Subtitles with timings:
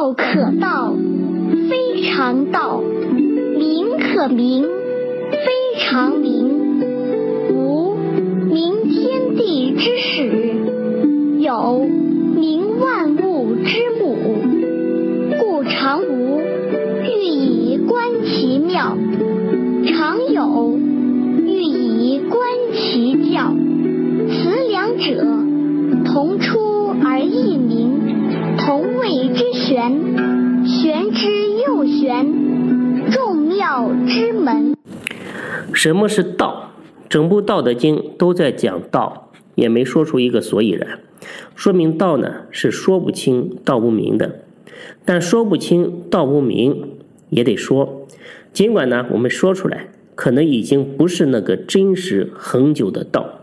[0.00, 0.24] 道可
[0.58, 0.94] 道，
[1.68, 2.80] 非常道；
[3.58, 4.64] 名可名，
[5.30, 6.48] 非常名。
[7.50, 7.96] 无
[8.50, 10.56] 名天地之始，
[11.40, 11.86] 有
[12.34, 14.16] 名万物之母。
[15.38, 16.40] 故常无，
[17.04, 18.96] 欲以观其妙；
[19.84, 20.78] 常有，
[21.44, 22.40] 欲以观
[22.72, 23.52] 其教。
[24.30, 25.26] 此两者，
[26.10, 26.58] 同出
[27.04, 28.00] 而异名，
[28.70, 29.90] 同谓之玄。
[30.64, 31.26] 玄之
[31.66, 34.76] 又玄，众妙之门。
[35.74, 36.70] 什么是道？
[37.08, 41.00] 整部《道德经》都在讲道，也没说出一个所以然，
[41.56, 44.42] 说明道呢是说不清道不明的。
[45.04, 46.90] 但说不清道不明
[47.30, 48.06] 也得说，
[48.52, 53.40] 尽管呢我们说出来，可能已经不是那个真实恒久的道，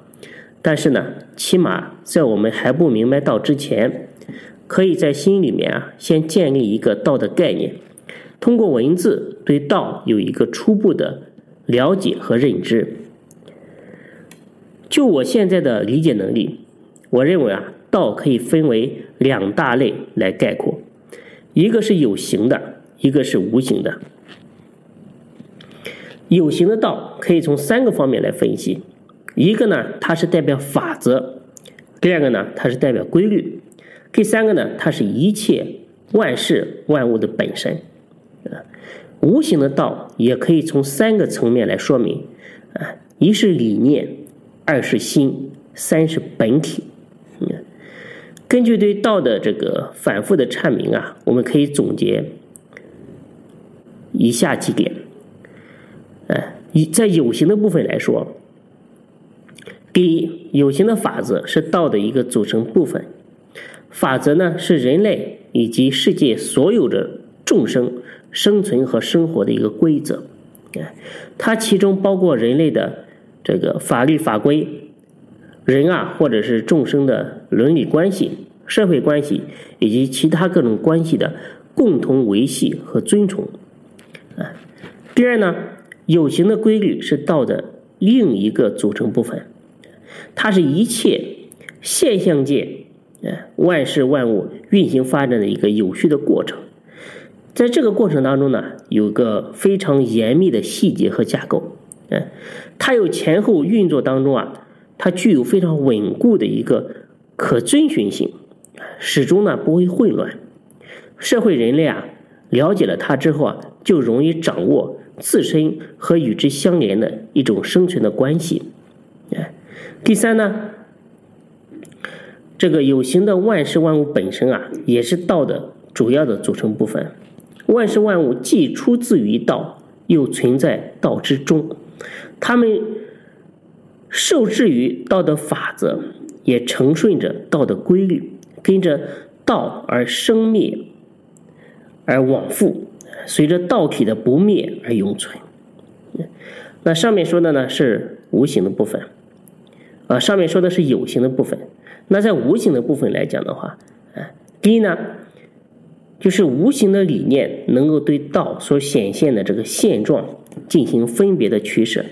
[0.62, 4.08] 但是呢，起码在我们还不明白道之前，
[4.68, 7.76] 可以在心里面啊先建立一个道的概念，
[8.40, 11.24] 通过文字对道有一个初步的
[11.66, 12.98] 了解和认知。
[14.90, 16.62] 就我现在的理解能力，
[17.10, 20.80] 我认为啊，道可以分为两大类来概括，
[21.54, 24.00] 一个是有形的，一个是无形的。
[26.30, 28.82] 有形的道可以从三个方面来分析，
[29.36, 31.40] 一个呢，它是代表法则；
[32.02, 33.60] 第二个呢，它是代表规律；
[34.18, 35.64] 第三个呢，它是一切
[36.14, 37.82] 万事万物的本身。
[38.46, 38.66] 啊，
[39.22, 42.24] 无形的道也可以从三个层面来说明，
[42.74, 44.08] 啊，一是理念。
[44.66, 46.84] 二是心，三是本体。
[48.48, 52.26] 根据对道的这个反复的阐明啊，我们可以总结
[54.14, 54.92] 以下几点。
[56.26, 58.36] 哎，以在有形的部分来说，
[59.94, 63.06] 第一，有形的法则是道的一个组成部分。
[63.98, 67.94] 法则呢，是人类以及世界所有的众生
[68.30, 70.24] 生存和生活的一个规则。
[70.78, 70.94] 哎，
[71.40, 73.06] 它其中包括人类的。
[73.44, 74.68] 这个法律法规，
[75.64, 78.32] 人啊，或者是众生的伦理关系、
[78.66, 79.44] 社会关系
[79.80, 81.34] 以及其他各种关系的
[81.74, 83.48] 共同维系和尊崇。
[84.36, 84.52] 啊，
[85.16, 85.56] 第二呢，
[86.06, 87.64] 有形的规律是道的
[88.00, 89.46] 另一个组成部分，
[90.36, 91.24] 它是一切
[91.82, 92.87] 现象界，
[93.24, 96.60] 哎，万事万物运行发展的一个有序的过程。
[97.54, 101.76] 在这个过程当中呢，有个非常严密的细节和架构。
[102.10, 102.28] 嗯，
[102.78, 104.68] 它有前后运作当中啊，
[104.98, 106.92] 它具有非常稳固的一个
[107.36, 108.32] 可遵循性，
[109.00, 110.38] 始终呢不会混乱。
[111.18, 112.06] 社会人类啊
[112.50, 118.62] 了解了它之后啊，就容易掌握自身和与之相连的一种生存的关系。
[119.36, 119.52] 哎，
[120.04, 120.70] 第三呢，
[122.58, 127.12] 这个有形的万事万物本身啊，也是道的主要的组成部分。
[127.68, 131.76] 万事万物既出自于道，又存在道之中。
[132.40, 132.82] 他们
[134.10, 136.00] 受制于道的法则，
[136.44, 138.32] 也承顺着道的规律，
[138.64, 139.02] 跟着
[139.44, 140.78] 道而生灭，
[142.06, 142.86] 而往复，
[143.26, 145.38] 随着道体的不灭而永存。
[146.84, 149.02] 那上面说的呢是无形的部分，
[150.08, 151.60] 啊，上面说的是有形的部分。
[152.08, 153.78] 那在无形的部分来讲的话，
[154.16, 154.32] 啊，
[154.62, 154.98] 第一呢，
[156.20, 160.26] 就是无形的理念能够对道所显现的这个现状
[160.68, 162.04] 进行分别的取舍。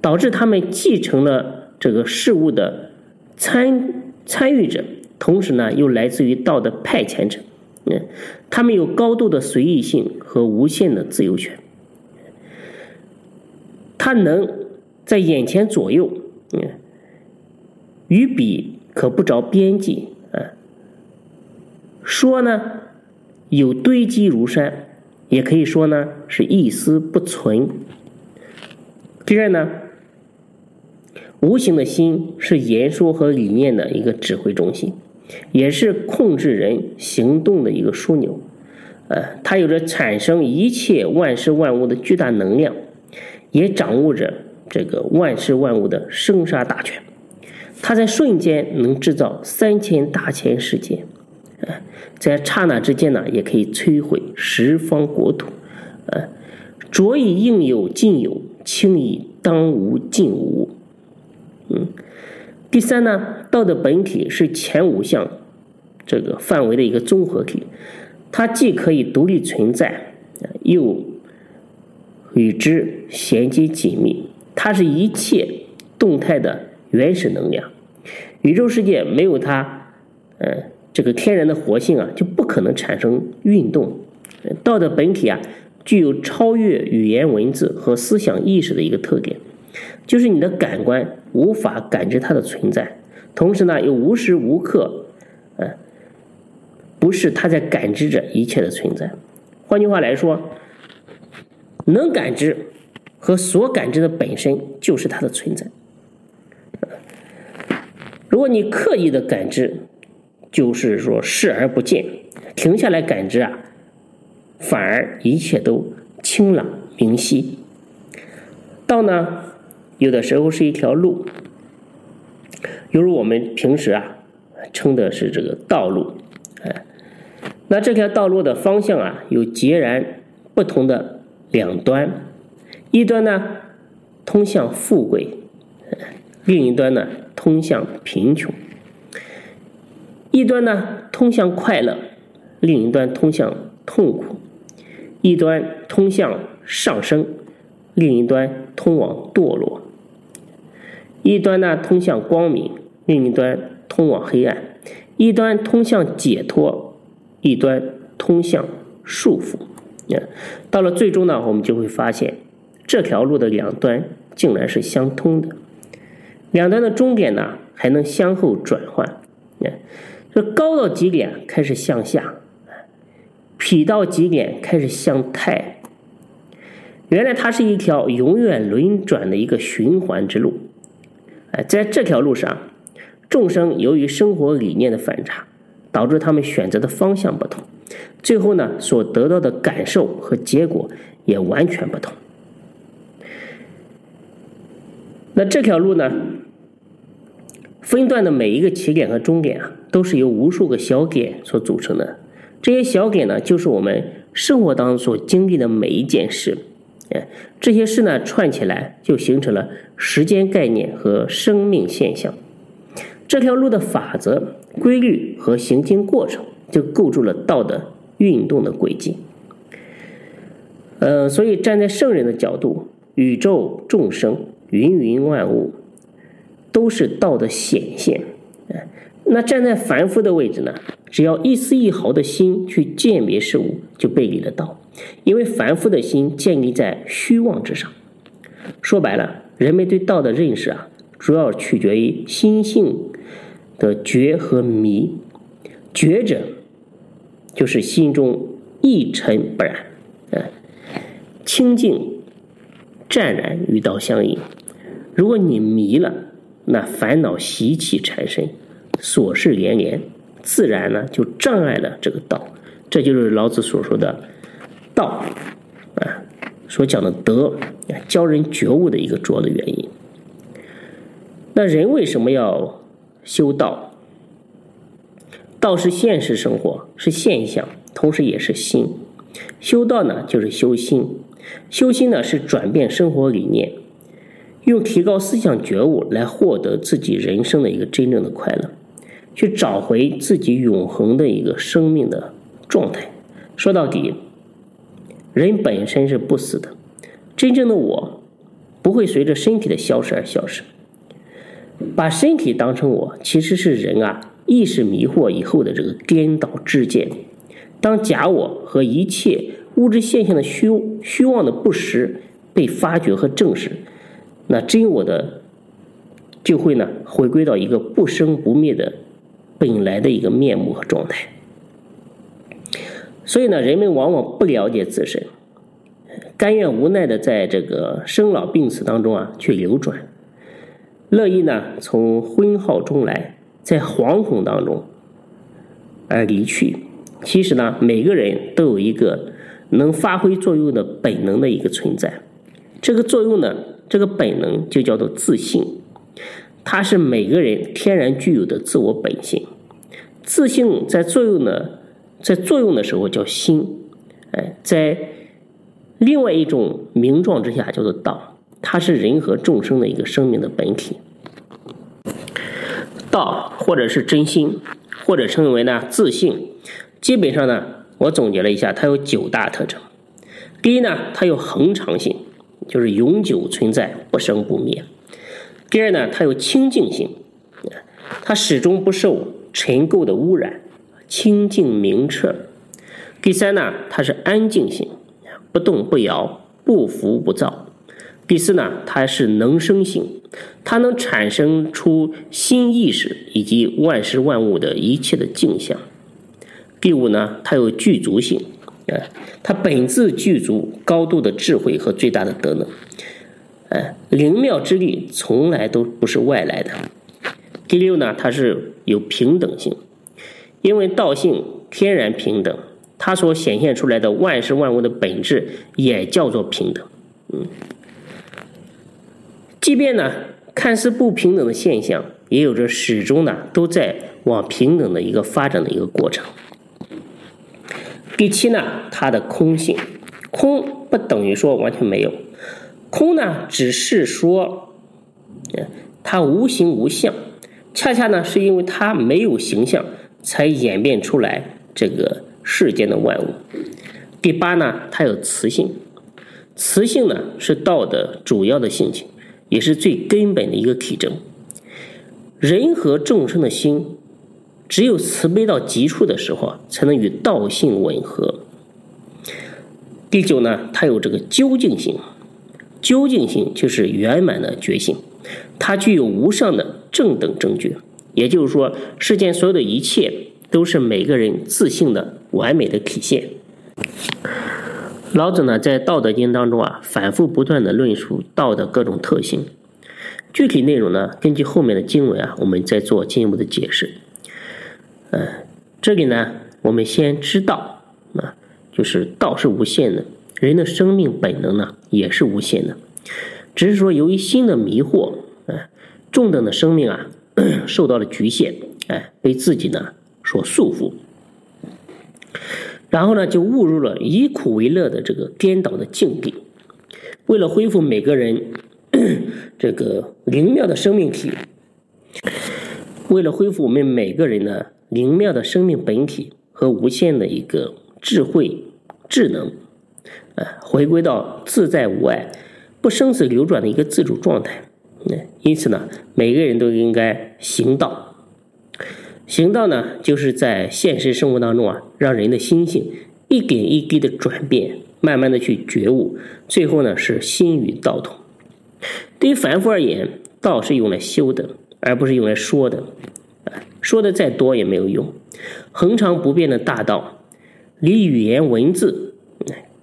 [0.00, 2.92] 导致他们继承了这个事物的
[3.36, 4.84] 参参与者，
[5.18, 7.40] 同时呢又来自于道的派遣者，
[7.86, 8.06] 嗯，
[8.48, 11.58] 他们有高度的随意性和无限的自由权，
[13.98, 14.48] 他能
[15.04, 16.08] 在眼前左右，
[16.52, 16.68] 嗯，
[18.08, 20.52] 与彼可不着边际，啊，
[22.04, 22.80] 说呢
[23.48, 24.86] 有堆积如山，
[25.28, 27.68] 也可以说呢是一丝不存。
[29.24, 29.68] 第二呢，
[31.40, 34.94] 无形的心是言说和理念的一个指挥中心，
[35.52, 38.40] 也是控制人行动的一个枢纽。
[39.08, 42.74] 呃，它有着产生一切万事万物的巨大能量，
[43.50, 44.32] 也掌握着
[44.68, 47.02] 这个万事万物的生杀大权。
[47.82, 51.04] 它在瞬间能制造三千大千世界，
[51.60, 51.80] 啊，
[52.18, 55.48] 在刹那之间呢，也可以摧毁十方国土。
[56.06, 56.28] 呃，
[56.90, 58.42] 着以应有尽有。
[58.66, 60.68] 清以当无尽无，
[61.68, 61.86] 嗯，
[62.68, 65.30] 第三呢，道的本体是前五项
[66.04, 67.62] 这个范围的一个综合体，
[68.32, 70.14] 它既可以独立存在，
[70.62, 71.00] 又
[72.34, 74.30] 与之衔接紧密。
[74.56, 75.48] 它是一切
[75.96, 77.70] 动态的原始能量，
[78.42, 79.88] 宇宙世界没有它，
[80.38, 83.98] 呃，这个天然的活性啊，就不可能产生运动。
[84.62, 85.40] 道的本体啊，
[85.84, 89.36] 具有超越语言文字和思想意识的一个特点，
[90.06, 92.98] 就是你的感官无法感知它的存在，
[93.34, 95.06] 同时呢，又无时无刻，
[95.56, 95.74] 呃，
[97.00, 99.10] 不是它在感知着一切的存在。
[99.66, 100.40] 换句话来说，
[101.86, 102.56] 能感知
[103.18, 105.66] 和所感知的本身就是它的存在。
[108.36, 109.78] 如果你刻意的感知，
[110.52, 112.04] 就是说视而不见，
[112.54, 113.60] 停下来感知啊。
[114.58, 116.66] 反而一切都清朗
[116.98, 117.58] 明晰。
[118.86, 119.42] 道呢，
[119.96, 121.24] 有的时候是一条路，
[122.90, 124.18] 犹如我们平时啊
[124.70, 126.18] 称的是这个道路，
[126.60, 126.84] 哎，
[127.68, 130.20] 那这条道路的方向啊有截然
[130.54, 132.26] 不同的两端，
[132.90, 133.56] 一端呢
[134.26, 135.26] 通向富贵，
[136.44, 137.08] 另一端呢
[137.46, 138.50] 通向贫穷；
[140.32, 141.96] 一端呢通向快乐，
[142.58, 143.54] 另一端通向
[143.86, 144.34] 痛苦。
[145.22, 147.24] 一端通向上升，
[147.94, 149.82] 另一端通往堕落；
[151.22, 152.72] 一端呢通向光明，
[153.04, 153.56] 另一端
[153.88, 154.56] 通往黑暗；
[155.16, 156.96] 一端通向解脱，
[157.42, 157.80] 一端
[158.18, 158.66] 通向
[159.04, 159.54] 束缚。
[160.68, 162.38] 到了最终呢，我们就会发现，
[162.88, 164.02] 这条路的两端
[164.34, 165.54] 竟然是相通的，
[166.52, 169.20] 两端的终点呢还能相互转换。
[170.34, 172.34] 这高到极点开始向下。
[173.58, 175.80] 痞到极点，开始向太。
[177.08, 180.58] 原来它是一条永远轮转的一个循环之路。
[181.66, 182.58] 在这条路上，
[183.30, 185.46] 众生由于生活理念的反差，
[185.90, 187.64] 导致他们选择的方向不同，
[188.22, 190.90] 最后呢，所得到的感受和结果
[191.24, 192.12] 也完全不同。
[195.38, 196.10] 那这条路呢，
[197.82, 202.16] 分段的每一个起点和终点啊，都是由无数个小点所组成的。
[202.62, 206.56] 这些小点呢，就是我们生活当中所经历的每一件事，
[207.10, 207.28] 哎，
[207.60, 212.32] 这些事呢串起来，就形成了时间概念和生命现象。
[213.28, 219.18] 这条路的法则、规律和行进过程，就构筑了道的运动的轨迹。
[221.00, 224.38] 呃，所以站在圣人的角度，宇宙众生、
[224.70, 225.72] 芸芸万物，
[226.72, 228.22] 都是道的显现。
[228.68, 228.88] 哎，
[229.24, 230.74] 那站在凡夫的位置呢？
[231.10, 234.80] 只要一丝一毫的心去鉴别事物，就背离了道，
[235.24, 237.90] 因为凡夫的心建立在虚妄之上。
[238.82, 242.96] 说白了，人们对道的认识啊，主要取决于心性
[243.78, 245.14] 的觉和迷。
[245.94, 246.42] 觉者
[247.54, 248.48] 就是心中
[248.82, 249.86] 一尘不染，
[250.32, 250.42] 嗯，
[251.46, 252.20] 清净
[253.16, 254.38] 湛然与道相应。
[255.14, 256.12] 如果你迷了，
[256.66, 258.50] 那烦恼习气缠身，
[259.00, 260.02] 琐事连连。
[260.42, 262.46] 自然呢，就障碍了这个道，
[262.90, 264.22] 这就是老子所说的
[264.94, 265.24] “道”
[265.96, 266.22] 啊，
[266.68, 267.56] 所讲的“德”，
[267.88, 269.88] 啊教人觉悟的一个主要的原因。
[271.54, 272.82] 那人为什么要
[273.24, 273.94] 修道？
[275.58, 278.92] 道是现实生活，是现象，同时也是心。
[279.58, 281.18] 修道呢，就是修心。
[281.70, 283.72] 修心呢，是转变生活理念，
[284.64, 288.70] 用提高思想觉悟来获得自己人生的一个真正的快乐。
[289.34, 292.32] 去找回自己永恒的一个生命的
[292.68, 293.10] 状态。
[293.54, 294.14] 说到底，
[295.34, 296.70] 人本身是不死的，
[297.36, 298.22] 真正的我
[298.80, 300.62] 不会随着身体的消失而消失。
[301.94, 307.10] 把身体当成我，其实是人啊意识迷惑以后的这个颠倒之见。
[307.82, 310.68] 当假我和一切物质现象的虚
[311.02, 312.20] 虚妄的不实
[312.52, 313.70] 被发掘和证实，
[314.48, 315.42] 那真我的
[316.44, 318.92] 就会呢回归到一个不生不灭的。
[319.58, 321.28] 本来的一个面目和状态，
[323.24, 325.22] 所以呢，人们往往不了解自身，
[326.36, 330.08] 甘愿无奈的在这个生老病死当中啊去流转，
[331.08, 334.84] 乐意呢从昏耗中来，在惶恐当中
[336.08, 336.76] 而离去。
[337.22, 339.32] 其实呢，每个人都有一个
[339.70, 342.20] 能发挥作用的本能的一个存在，
[342.80, 343.54] 这个作用呢，
[343.88, 345.80] 这个本能就叫做自信。
[346.64, 349.46] 它是每个人天然具有的自我本性，
[350.22, 351.80] 自信在作用的，
[352.20, 353.66] 在作用的时候叫心，
[354.32, 354.98] 哎，在
[355.98, 360.96] 另外一种名状之下叫做道，它是人和众生的一个生命的本体。
[363.08, 364.58] 道或者是真心，
[365.04, 366.50] 或者称为呢自信，
[367.00, 367.64] 基本上呢，
[367.98, 369.80] 我总结了一下，它有九大特征。
[370.62, 372.16] 第一呢，它有恒常性，
[372.68, 374.84] 就是永久存在，不生不灭。
[375.70, 377.10] 第二呢，它有清净性，
[378.22, 380.60] 它始终不受尘垢的污染，
[381.08, 382.34] 清净明澈。
[383.22, 384.88] 第三呢，它是安静性，
[385.50, 387.66] 不动不摇，不浮不躁。
[388.28, 390.20] 第四呢，它是能生性，
[390.64, 395.78] 它能产生出新意识以及万事万物的一切的镜像。
[396.80, 398.40] 第五呢，它有具足性，
[398.86, 399.08] 哎，
[399.42, 402.66] 它本自具足高度的智慧和最大的德能，
[403.70, 406.70] 哎，灵妙之力从来都不是外来的。
[407.66, 409.76] 第六呢，它是有平等性，
[410.62, 412.56] 因为道性天然平等，
[412.98, 416.86] 它所显现出来的万事万物的本质也叫做平等，
[417.32, 417.46] 嗯。
[419.60, 420.12] 即便呢，
[420.54, 426.24] 看似不平等的现象，也有着始终呢都在往平等的一个发展的一个过程。
[428.16, 429.76] 第七呢，它的空性，
[430.30, 432.12] 空不等于说完全没有，
[432.90, 434.74] 空呢只是说，
[436.02, 437.12] 它无形无相，
[437.74, 439.84] 恰恰呢是因为它没有形象，
[440.22, 443.34] 才演变出来这个世间的万物。
[444.22, 445.74] 第八呢，它有磁性，
[446.54, 449.08] 磁性呢是道的主要的性情。
[449.48, 451.12] 也是最根本的一个体征。
[452.40, 453.96] 人和众生的心，
[454.68, 458.40] 只有慈悲到极处的时候啊，才能与道性吻合。
[460.10, 461.98] 第九呢，它有这个究竟性，
[462.80, 464.96] 究竟性就是圆满的觉性，
[465.58, 467.76] 它具有无上的正等正觉。
[468.14, 470.12] 也就是说，世间所有的一切
[470.50, 473.28] 都是每个人自信的完美的体现。
[475.12, 479.44] 老子呢，在《道德经》当中啊，反复不断的论述道的各种特性。
[480.32, 483.94] 具体内容呢，根据后面的经文啊，我们再做进一步的解释。
[485.10, 485.28] 嗯，
[485.80, 486.32] 这里呢，
[486.62, 487.82] 我们先知道
[488.14, 488.34] 啊，
[488.72, 490.04] 就是道是无限的，
[490.40, 492.76] 人的生命本能呢也是无限的，
[493.54, 495.14] 只是说由于心的迷惑，
[495.46, 495.68] 哎，
[496.10, 497.06] 中等的生命啊
[497.66, 498.54] 受到了局限，
[498.88, 499.94] 哎，被自己呢
[500.24, 500.92] 所束缚。
[502.90, 506.34] 然后呢，就误入了以苦为乐的这个颠倒的境地。
[507.26, 508.52] 为了恢复每个人
[509.58, 511.32] 这个灵妙的生命体，
[513.08, 518.64] 为了恢复我们每个人的灵妙的生命本体和无限的一个智慧
[519.08, 519.52] 智能，
[520.36, 522.30] 呃，回归到自在无碍、
[522.80, 524.62] 不生死流转的一个自主状态。
[525.42, 528.16] 因此呢，每个人都应该行道。
[529.26, 532.92] 行道呢，就是在现实生活当中啊，让人的心性
[533.28, 538.16] 一点一滴的转变，慢慢的去觉悟，最后呢是心与道同。
[539.20, 541.50] 对于凡夫而言，道是用来修的，
[541.80, 542.82] 而不是用来说的。
[543.86, 545.12] 说的再多也没有用。
[545.70, 547.18] 恒常不变的大道，
[547.78, 549.14] 离语言文字，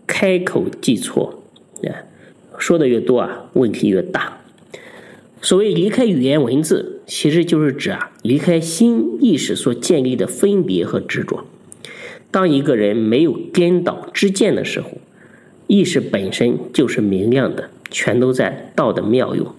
[0.05, 1.41] 开口即错。
[2.57, 4.41] 说的越多啊，问题越大。
[5.41, 11.45] 所谓离开语言文字，其实就是指啊，离开心意识所建立的分别和执着。
[12.29, 14.97] 当一个人没有颠倒之见的时候，
[15.67, 19.55] 意识本身就是明亮的，全都在道的妙用。